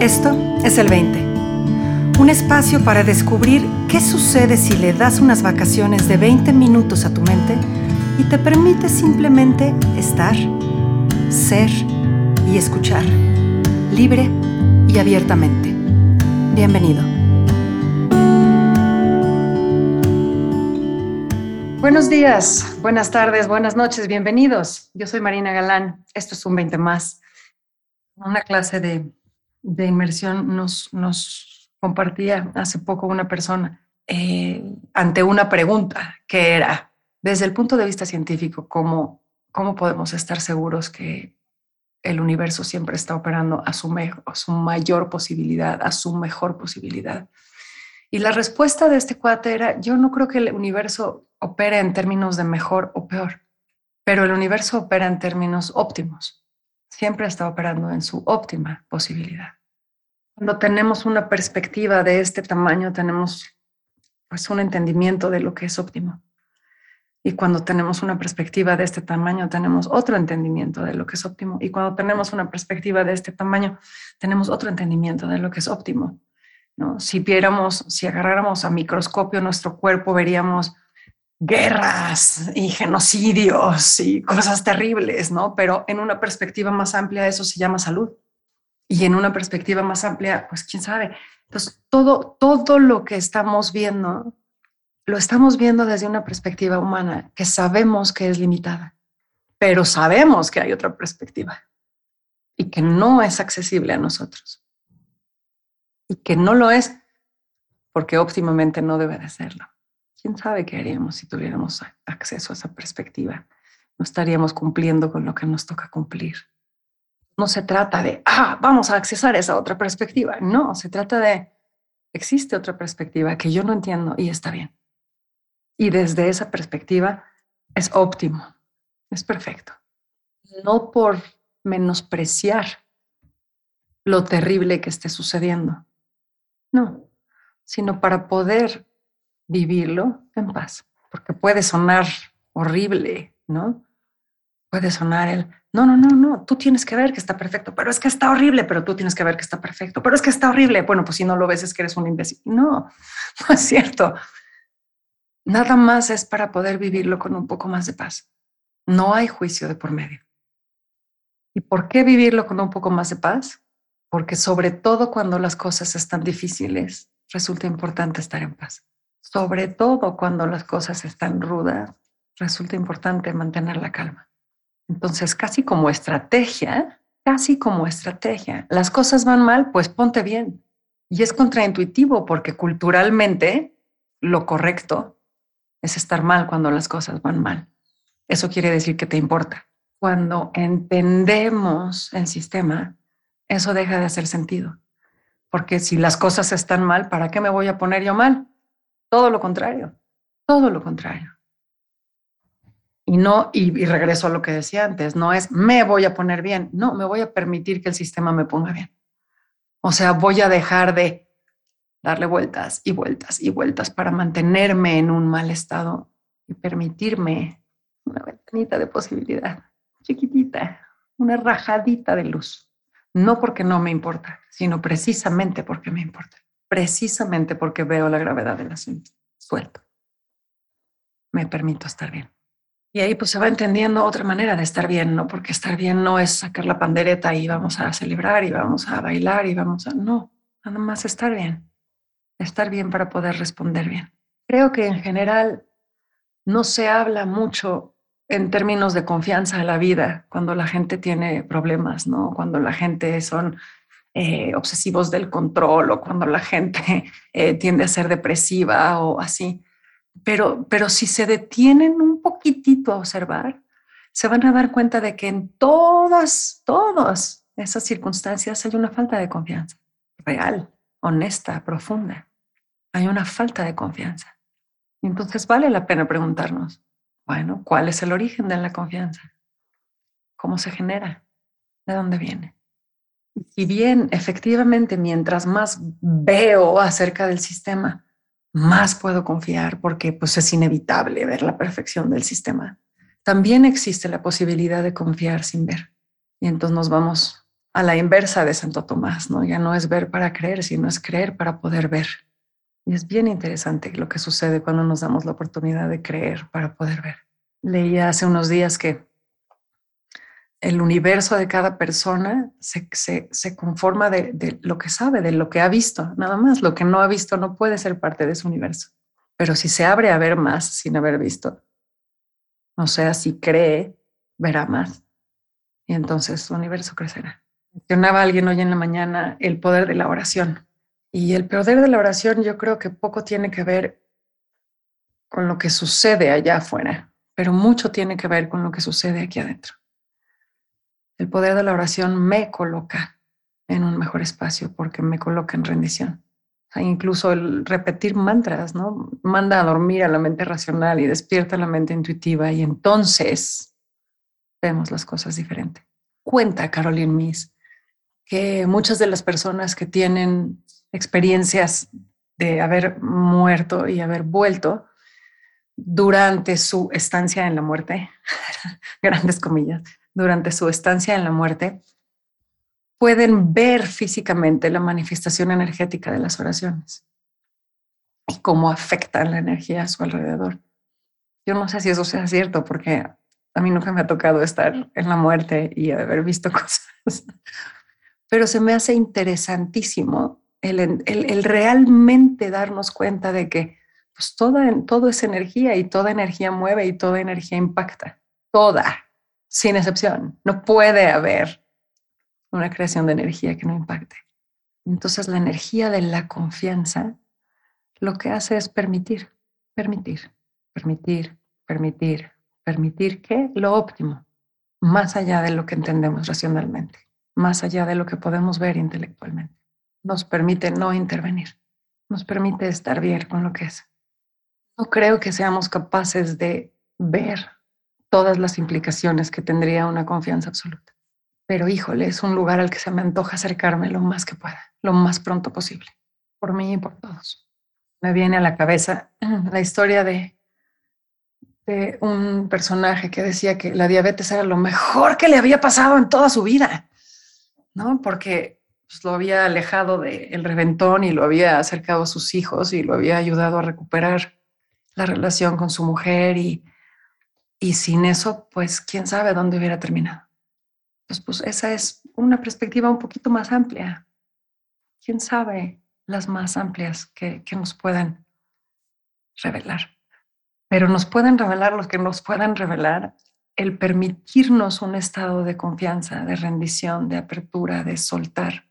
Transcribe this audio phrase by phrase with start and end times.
[0.00, 0.34] Esto
[0.64, 2.18] es el 20.
[2.18, 7.12] Un espacio para descubrir qué sucede si le das unas vacaciones de 20 minutos a
[7.12, 7.54] tu mente
[8.18, 10.34] y te permite simplemente estar,
[11.28, 11.68] ser
[12.50, 13.04] y escuchar,
[13.92, 14.30] libre
[14.88, 15.68] y abiertamente.
[16.54, 17.02] Bienvenido.
[21.82, 24.90] Buenos días, buenas tardes, buenas noches, bienvenidos.
[24.94, 26.06] Yo soy Marina Galán.
[26.14, 27.20] Esto es un 20 más.
[28.16, 29.12] Una clase de
[29.62, 36.92] de inmersión nos, nos compartía hace poco una persona eh, ante una pregunta que era,
[37.22, 41.36] desde el punto de vista científico, ¿cómo, cómo podemos estar seguros que
[42.02, 43.94] el universo siempre está operando a su,
[44.26, 47.28] a su mayor posibilidad, a su mejor posibilidad?
[48.10, 51.92] Y la respuesta de este cuate era, yo no creo que el universo opere en
[51.92, 53.42] términos de mejor o peor,
[54.02, 56.44] pero el universo opera en términos óptimos
[56.90, 59.54] siempre está operando en su óptima posibilidad.
[60.34, 63.56] Cuando tenemos una perspectiva de este tamaño, tenemos
[64.28, 66.22] pues un entendimiento de lo que es óptimo.
[67.22, 71.24] Y cuando tenemos una perspectiva de este tamaño, tenemos otro entendimiento de lo que es
[71.26, 71.58] óptimo.
[71.60, 73.78] Y cuando tenemos una perspectiva de este tamaño,
[74.18, 76.18] tenemos otro entendimiento de lo que es óptimo.
[76.76, 76.98] ¿no?
[76.98, 80.74] Si viéramos, si agarráramos a microscopio nuestro cuerpo, veríamos
[81.40, 85.54] guerras y genocidios y cosas terribles, ¿no?
[85.54, 88.10] Pero en una perspectiva más amplia eso se llama salud.
[88.88, 91.16] Y en una perspectiva más amplia, pues quién sabe.
[91.48, 94.34] Entonces, todo, todo lo que estamos viendo,
[95.06, 98.96] lo estamos viendo desde una perspectiva humana que sabemos que es limitada,
[99.58, 101.62] pero sabemos que hay otra perspectiva
[102.56, 104.62] y que no es accesible a nosotros.
[106.08, 106.96] Y que no lo es
[107.92, 109.66] porque óptimamente no debe de serlo.
[110.20, 113.46] ¿Quién sabe qué haríamos si tuviéramos acceso a esa perspectiva?
[113.98, 116.36] No estaríamos cumpliendo con lo que nos toca cumplir.
[117.36, 120.38] No se trata de, ah, vamos a accesar esa otra perspectiva.
[120.40, 121.52] No, se trata de,
[122.12, 124.76] existe otra perspectiva que yo no entiendo y está bien.
[125.78, 127.24] Y desde esa perspectiva
[127.74, 128.56] es óptimo,
[129.10, 129.72] es perfecto.
[130.64, 131.22] No por
[131.64, 132.84] menospreciar
[134.04, 135.86] lo terrible que esté sucediendo,
[136.72, 137.08] no,
[137.64, 138.89] sino para poder
[139.50, 142.06] vivirlo en paz, porque puede sonar
[142.52, 143.84] horrible, ¿no?
[144.70, 147.90] Puede sonar el, no, no, no, no, tú tienes que ver que está perfecto, pero
[147.90, 150.30] es que está horrible, pero tú tienes que ver que está perfecto, pero es que
[150.30, 150.82] está horrible.
[150.82, 152.40] Bueno, pues si no lo ves es que eres un imbécil.
[152.44, 152.88] No,
[153.48, 154.14] no es cierto.
[155.44, 158.30] Nada más es para poder vivirlo con un poco más de paz.
[158.86, 160.20] No hay juicio de por medio.
[161.54, 163.60] ¿Y por qué vivirlo con un poco más de paz?
[164.10, 168.84] Porque sobre todo cuando las cosas están difíciles, resulta importante estar en paz
[169.20, 171.94] sobre todo cuando las cosas están rudas,
[172.36, 174.28] resulta importante mantener la calma.
[174.88, 180.64] Entonces, casi como estrategia, casi como estrategia, las cosas van mal, pues ponte bien.
[181.08, 183.76] Y es contraintuitivo porque culturalmente
[184.20, 185.18] lo correcto
[185.82, 187.68] es estar mal cuando las cosas van mal.
[188.28, 189.66] Eso quiere decir que te importa.
[189.98, 192.96] Cuando entendemos el sistema,
[193.48, 194.78] eso deja de hacer sentido.
[195.50, 198.49] Porque si las cosas están mal, ¿para qué me voy a poner yo mal?
[199.10, 199.98] Todo lo contrario,
[200.46, 201.36] todo lo contrario.
[203.04, 206.42] Y no, y, regreso a lo que decía antes, no es me voy a poner
[206.42, 208.96] bien, no, me voy a permitir que el sistema me ponga bien.
[209.80, 211.28] O sea, voy a dejar de
[212.04, 216.12] darle vueltas y vueltas y vueltas para mantenerme en un mal estado
[216.46, 217.64] y permitirme
[218.04, 219.64] una ventanita de posibilidad,
[220.04, 222.70] chiquitita, una rajadita de luz.
[223.12, 226.36] No porque no me importa, sino precisamente porque me importa
[226.70, 229.10] precisamente porque veo la gravedad del asunto.
[229.36, 229.82] Suelto.
[231.32, 232.30] Me permito estar bien.
[232.92, 235.26] Y ahí pues se va entendiendo otra manera de estar bien, ¿no?
[235.26, 239.00] Porque estar bien no es sacar la pandereta y vamos a celebrar y vamos a
[239.00, 239.90] bailar y vamos a...
[239.90, 240.32] No,
[240.64, 241.68] nada más estar bien.
[242.38, 244.12] Estar bien para poder responder bien.
[244.46, 245.66] Creo que en general
[246.44, 247.96] no se habla mucho
[248.28, 252.32] en términos de confianza en la vida cuando la gente tiene problemas, ¿no?
[252.34, 253.56] Cuando la gente son
[254.14, 259.62] eh, obsesivos del control o cuando la gente eh, tiende a ser depresiva o así.
[260.24, 263.62] Pero, pero si se detienen un poquitito a observar,
[264.12, 269.18] se van a dar cuenta de que en todas, todas esas circunstancias hay una falta
[269.18, 269.76] de confianza
[270.24, 270.70] real,
[271.00, 272.28] honesta, profunda.
[272.92, 274.38] Hay una falta de confianza.
[275.02, 276.82] Entonces vale la pena preguntarnos,
[277.26, 279.34] bueno, ¿cuál es el origen de la confianza?
[280.36, 281.24] ¿Cómo se genera?
[281.86, 282.56] ¿De dónde viene?
[283.54, 288.04] Si bien efectivamente mientras más veo acerca del sistema,
[288.52, 292.78] más puedo confiar porque pues es inevitable ver la perfección del sistema.
[293.22, 295.92] También existe la posibilidad de confiar sin ver.
[296.40, 299.44] Y entonces nos vamos a la inversa de Santo Tomás, ¿no?
[299.44, 302.08] Ya no es ver para creer, sino es creer para poder ver.
[302.86, 306.74] Y es bien interesante lo que sucede cuando nos damos la oportunidad de creer para
[306.74, 307.16] poder ver.
[307.62, 309.06] Leía hace unos días que
[310.60, 312.88] el universo de cada persona se,
[313.30, 316.60] se, conforma de, de, lo que sabe, de lo que ha visto, nada más.
[316.60, 318.90] Lo que no ha visto no puede ser parte de su universo.
[319.36, 321.62] Pero si se abre a ver más sin haber visto,
[322.76, 323.96] o sea, si cree,
[324.36, 325.02] verá más.
[325.86, 327.42] Y entonces su universo crecerá.
[327.72, 330.66] Mencionaba alguien hoy en la mañana el poder de la oración.
[331.10, 334.02] Y el poder de la oración yo creo que poco tiene que ver
[335.28, 339.20] con lo que sucede allá afuera, pero mucho tiene que ver con lo que sucede
[339.20, 339.79] aquí adentro.
[341.20, 343.20] El poder de la oración me coloca
[343.68, 346.24] en un mejor espacio porque me coloca en rendición.
[346.76, 349.10] incluso el repetir mantras, ¿no?
[349.22, 353.76] Manda a dormir a la mente racional y despierta la mente intuitiva y entonces
[354.62, 355.86] vemos las cosas diferente.
[356.22, 357.52] Cuenta Caroline Miss
[358.24, 361.90] que muchas de las personas que tienen experiencias
[362.38, 364.86] de haber muerto y haber vuelto
[365.76, 368.08] durante su estancia en la muerte,
[369.02, 369.82] grandes comillas,
[370.20, 371.82] durante su estancia en la muerte,
[372.98, 377.04] pueden ver físicamente la manifestación energética de las oraciones
[378.28, 380.58] y cómo afectan la energía a su alrededor.
[381.46, 383.06] Yo no sé si eso sea cierto porque
[383.54, 386.88] a mí nunca me ha tocado estar en la muerte y haber visto cosas
[388.30, 393.78] pero se me hace interesantísimo el, realmente darnos cuenta de que
[394.14, 398.20] pues toda, todo es energía y toda energía mueve y toda energía impacta.
[398.52, 399.04] Toda,
[399.50, 400.40] sin excepción.
[400.44, 401.62] No puede haber
[402.50, 404.16] una creación de energía que no impacte.
[404.86, 407.18] Entonces la energía de la confianza
[407.96, 409.28] lo que hace es permitir,
[409.74, 410.32] permitir,
[410.72, 412.32] permitir, permitir,
[412.64, 414.24] permitir que lo óptimo,
[414.80, 417.10] más allá de lo que entendemos racionalmente
[417.40, 419.58] más allá de lo que podemos ver intelectualmente.
[420.02, 421.58] Nos permite no intervenir,
[422.08, 423.84] nos permite estar bien con lo que es.
[424.78, 427.48] No creo que seamos capaces de ver
[428.10, 430.92] todas las implicaciones que tendría una confianza absoluta.
[431.46, 434.60] Pero híjole, es un lugar al que se me antoja acercarme lo más que pueda,
[434.82, 435.86] lo más pronto posible,
[436.38, 437.48] por mí y por todos.
[438.02, 439.10] Me viene a la cabeza
[439.52, 440.36] la historia de,
[442.00, 446.08] un personaje que decía que la diabetes era lo mejor que le había pasado en
[446.08, 446.90] toda su vida
[447.74, 448.00] ¿no?
[448.02, 452.82] Porque pues, lo había alejado del reventón y lo había acercado a sus hijos y
[452.82, 454.38] lo había ayudado a recuperar
[454.94, 456.64] la relación con su mujer y,
[457.60, 460.26] y sin eso, pues quién sabe dónde hubiera terminado.
[461.06, 464.06] Pues, pues esa es una perspectiva un poquito más amplia.
[465.04, 468.26] ¿Quién sabe las más amplias que, que nos puedan
[469.42, 469.98] revelar?
[470.68, 473.14] Pero nos pueden revelar los que nos puedan revelar
[473.56, 478.70] el permitirnos un estado de confianza, de rendición, de apertura, de soltar,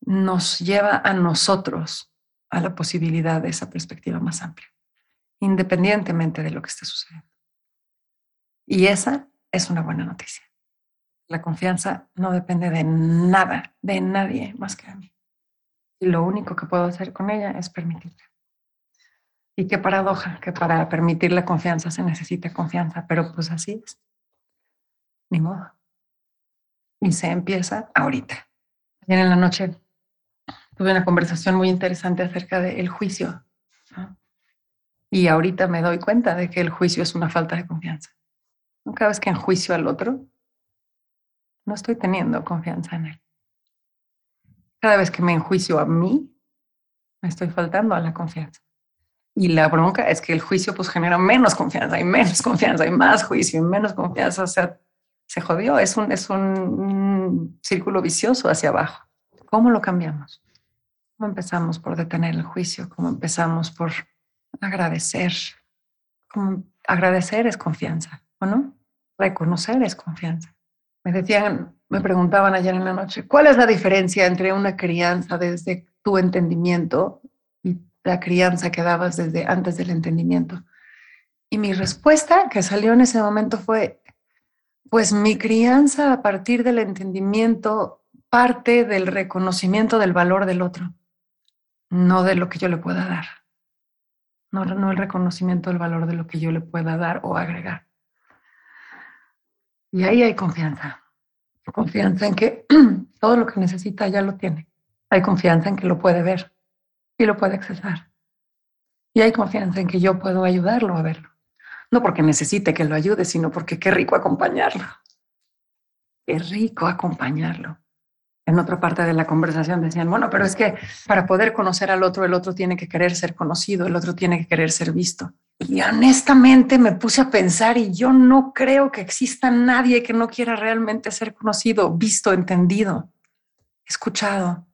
[0.00, 2.12] nos lleva a nosotros
[2.50, 4.68] a la posibilidad de esa perspectiva más amplia,
[5.40, 7.28] independientemente de lo que esté sucediendo.
[8.66, 10.44] Y esa es una buena noticia.
[11.28, 15.14] La confianza no depende de nada, de nadie más que de mí.
[16.00, 18.24] Y lo único que puedo hacer con ella es permitirla.
[19.56, 23.98] Y qué paradoja, que para permitir la confianza se necesita confianza, pero pues así es.
[25.30, 25.72] Ni modo.
[27.00, 28.48] Y se empieza ahorita.
[29.02, 29.74] Ayer en la noche
[30.76, 33.45] tuve una conversación muy interesante acerca del juicio.
[35.10, 38.10] Y ahorita me doy cuenta de que el juicio es una falta de confianza.
[38.94, 40.26] Cada vez que enjuicio al otro,
[41.64, 43.22] no estoy teniendo confianza en él.
[44.80, 46.32] Cada vez que me enjuicio a mí,
[47.22, 48.60] me estoy faltando a la confianza.
[49.34, 52.90] Y la bronca es que el juicio pues genera menos confianza y menos confianza y
[52.90, 54.44] más juicio y menos confianza.
[54.44, 54.78] O sea,
[55.26, 55.78] se jodió.
[55.78, 59.06] Es un, es un círculo vicioso hacia abajo.
[59.46, 60.42] ¿Cómo lo cambiamos?
[61.16, 62.88] ¿Cómo empezamos por detener el juicio?
[62.88, 63.92] ¿Cómo empezamos por
[64.60, 65.32] agradecer?
[66.28, 68.76] ¿Cómo agradecer es confianza, ¿o no?
[69.18, 70.54] Reconocer es confianza.
[71.04, 75.38] Me decían, me preguntaban ayer en la noche, ¿cuál es la diferencia entre una crianza
[75.38, 77.22] desde tu entendimiento
[78.06, 80.62] la crianza que dabas desde antes del entendimiento.
[81.50, 84.00] Y mi respuesta que salió en ese momento fue,
[84.88, 90.94] pues mi crianza a partir del entendimiento parte del reconocimiento del valor del otro,
[91.90, 93.26] no de lo que yo le pueda dar.
[94.56, 97.86] No, no el reconocimiento del valor de lo que yo le pueda dar o agregar.
[99.92, 101.02] Y ahí hay confianza.
[101.72, 102.64] Confianza en que
[103.20, 104.66] todo lo que necesita ya lo tiene.
[105.10, 106.54] Hay confianza en que lo puede ver
[107.18, 108.10] y lo puede accesar.
[109.12, 111.28] Y hay confianza en que yo puedo ayudarlo a verlo.
[111.90, 114.86] No porque necesite que lo ayude, sino porque qué rico acompañarlo.
[116.26, 117.78] qué rico acompañarlo.
[118.46, 120.76] En otra parte de la conversación decían, bueno, pero es que
[121.06, 124.38] para poder conocer al otro, el otro tiene que querer ser conocido, el otro tiene
[124.38, 125.32] que querer ser visto.
[125.58, 130.28] Y honestamente me puse a pensar y yo no creo que exista nadie que no
[130.28, 133.10] quiera realmente ser conocido, visto, entendido,
[133.84, 134.66] escuchado.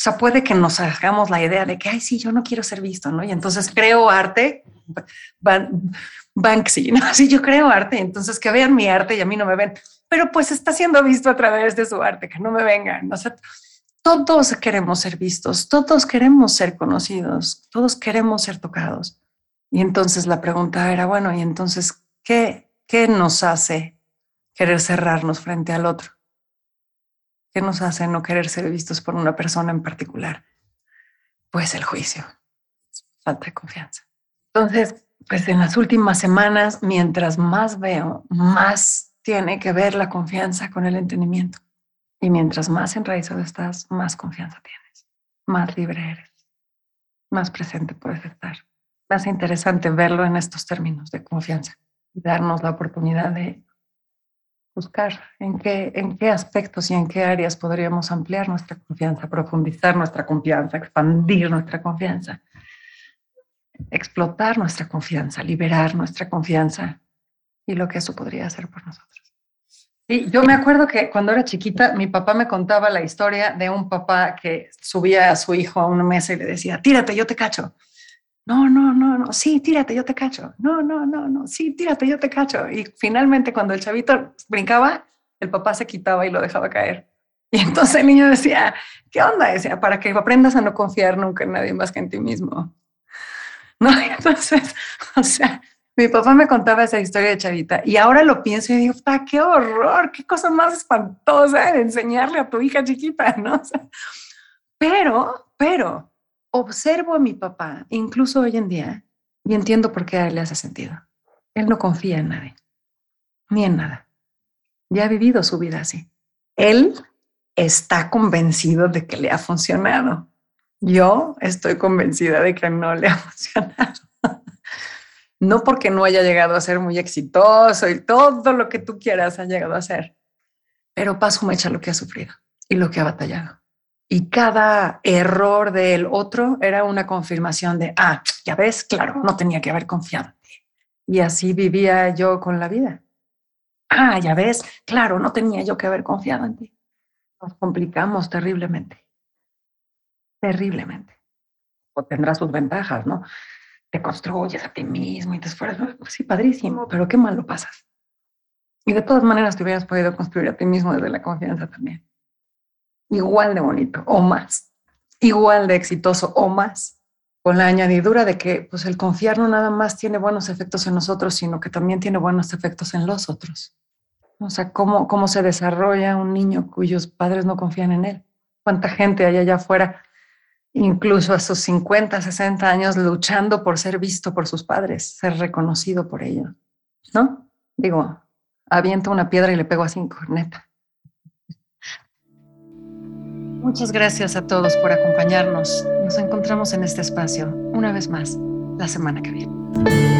[0.00, 2.62] O sea, puede que nos hagamos la idea de que, ay, sí, yo no quiero
[2.62, 3.22] ser visto, ¿no?
[3.22, 4.64] Y entonces creo arte,
[6.34, 7.00] Banksy, ¿no?
[7.14, 9.74] Sí, yo creo arte, entonces que vean mi arte y a mí no me ven,
[10.10, 13.08] pero pues está siendo visto a través de su arte, que no me vengan.
[14.02, 19.22] Todos queremos ser vistos, todos queremos ser conocidos, todos queremos ser tocados.
[19.70, 24.00] Y entonces la pregunta era, bueno, ¿y entonces qué, qué nos hace
[24.52, 26.10] querer cerrarnos frente al otro?
[27.52, 30.44] ¿Qué nos hace no querer ser vistos por una persona en particular?
[31.50, 32.24] Pues el juicio,
[33.20, 34.02] falta de confianza.
[34.52, 40.70] Entonces, pues en las últimas semanas, mientras más veo, más tiene que ver la confianza
[40.70, 41.58] con el entendimiento.
[42.20, 45.06] Y mientras más enraizado estás, más confianza tienes,
[45.46, 46.30] más libre eres,
[47.30, 48.58] más presente puedes estar.
[49.08, 51.76] Más interesante verlo en estos términos de confianza
[52.14, 53.64] y darnos la oportunidad de
[54.74, 59.96] buscar en qué, en qué aspectos y en qué áreas podríamos ampliar nuestra confianza, profundizar
[59.96, 62.40] nuestra confianza, expandir nuestra confianza,
[63.90, 67.00] explotar nuestra confianza, liberar nuestra confianza
[67.66, 69.34] y lo que eso podría hacer por nosotros.
[70.08, 73.70] Y yo me acuerdo que cuando era chiquita, mi papá me contaba la historia de
[73.70, 77.26] un papá que subía a su hijo a una mesa y le decía, tírate, yo
[77.26, 77.74] te cacho.
[78.44, 80.52] No, no, no, no, sí, tírate, yo te cacho.
[80.58, 82.68] No, no, no, no, sí, tírate, yo te cacho.
[82.68, 85.06] Y finalmente cuando el chavito brincaba,
[85.38, 87.08] el papá se quitaba y lo dejaba caer.
[87.52, 88.74] Y entonces el niño decía,
[89.10, 89.52] ¿qué onda?
[89.52, 92.74] Decía, para que aprendas a no confiar nunca en nadie más que en ti mismo.
[93.82, 94.74] No, entonces,
[95.16, 95.62] o sea,
[96.00, 98.94] mi papá me contaba esa historia de chavita y ahora lo pienso y digo,
[99.30, 103.60] qué horror, qué cosa más espantosa de enseñarle a tu hija chiquita, ¿no?
[104.78, 106.10] pero, pero,
[106.50, 109.04] observo a mi papá, incluso hoy en día,
[109.44, 110.98] y entiendo por qué a él le hace sentido.
[111.54, 112.56] Él no confía en nadie,
[113.50, 114.08] ni en nada.
[114.88, 116.10] Ya ha vivido su vida así.
[116.56, 116.94] Él
[117.56, 120.28] está convencido de que le ha funcionado.
[120.80, 124.09] Yo estoy convencida de que no le ha funcionado.
[125.40, 129.38] No porque no haya llegado a ser muy exitoso y todo lo que tú quieras
[129.38, 130.16] ha llegado a ser,
[130.94, 132.34] pero paso mecha lo que ha sufrido
[132.68, 133.60] y lo que ha batallado.
[134.12, 139.60] Y cada error del otro era una confirmación de, ah, ya ves, claro, no tenía
[139.60, 140.34] que haber confiado
[141.06, 143.02] Y así vivía yo con la vida.
[143.88, 146.76] Ah, ya ves, claro, no tenía yo que haber confiado en ti.
[147.40, 149.06] Nos complicamos terriblemente.
[150.40, 151.18] Terriblemente.
[151.94, 153.22] O tendrá sus ventajas, ¿no?
[153.90, 155.96] Te construyes a ti mismo y te esfuerzas.
[155.98, 157.86] Pues sí, padrísimo, pero qué mal lo pasas.
[158.86, 162.10] Y de todas maneras te hubieras podido construir a ti mismo desde la confianza también
[163.10, 164.72] igual de bonito o más,
[165.20, 166.98] igual de exitoso o más,
[167.42, 170.94] con la añadidura de que pues el confiar no nada más tiene buenos efectos en
[170.94, 173.76] nosotros, sino que también tiene buenos efectos en los otros.
[174.38, 178.24] O sea, cómo, cómo se desarrolla un niño cuyos padres no confían en él.
[178.62, 180.02] ¿Cuánta gente hay allá afuera,
[180.72, 186.08] incluso a sus 50, 60 años, luchando por ser visto por sus padres, ser reconocido
[186.08, 186.48] por ellos?
[187.14, 187.48] ¿No?
[187.76, 188.20] Digo,
[188.68, 190.66] aviento una piedra y le pego a cinco, neta.
[193.62, 195.86] Muchas gracias a todos por acompañarnos.
[196.04, 198.38] Nos encontramos en este espacio una vez más
[198.78, 200.19] la semana que viene.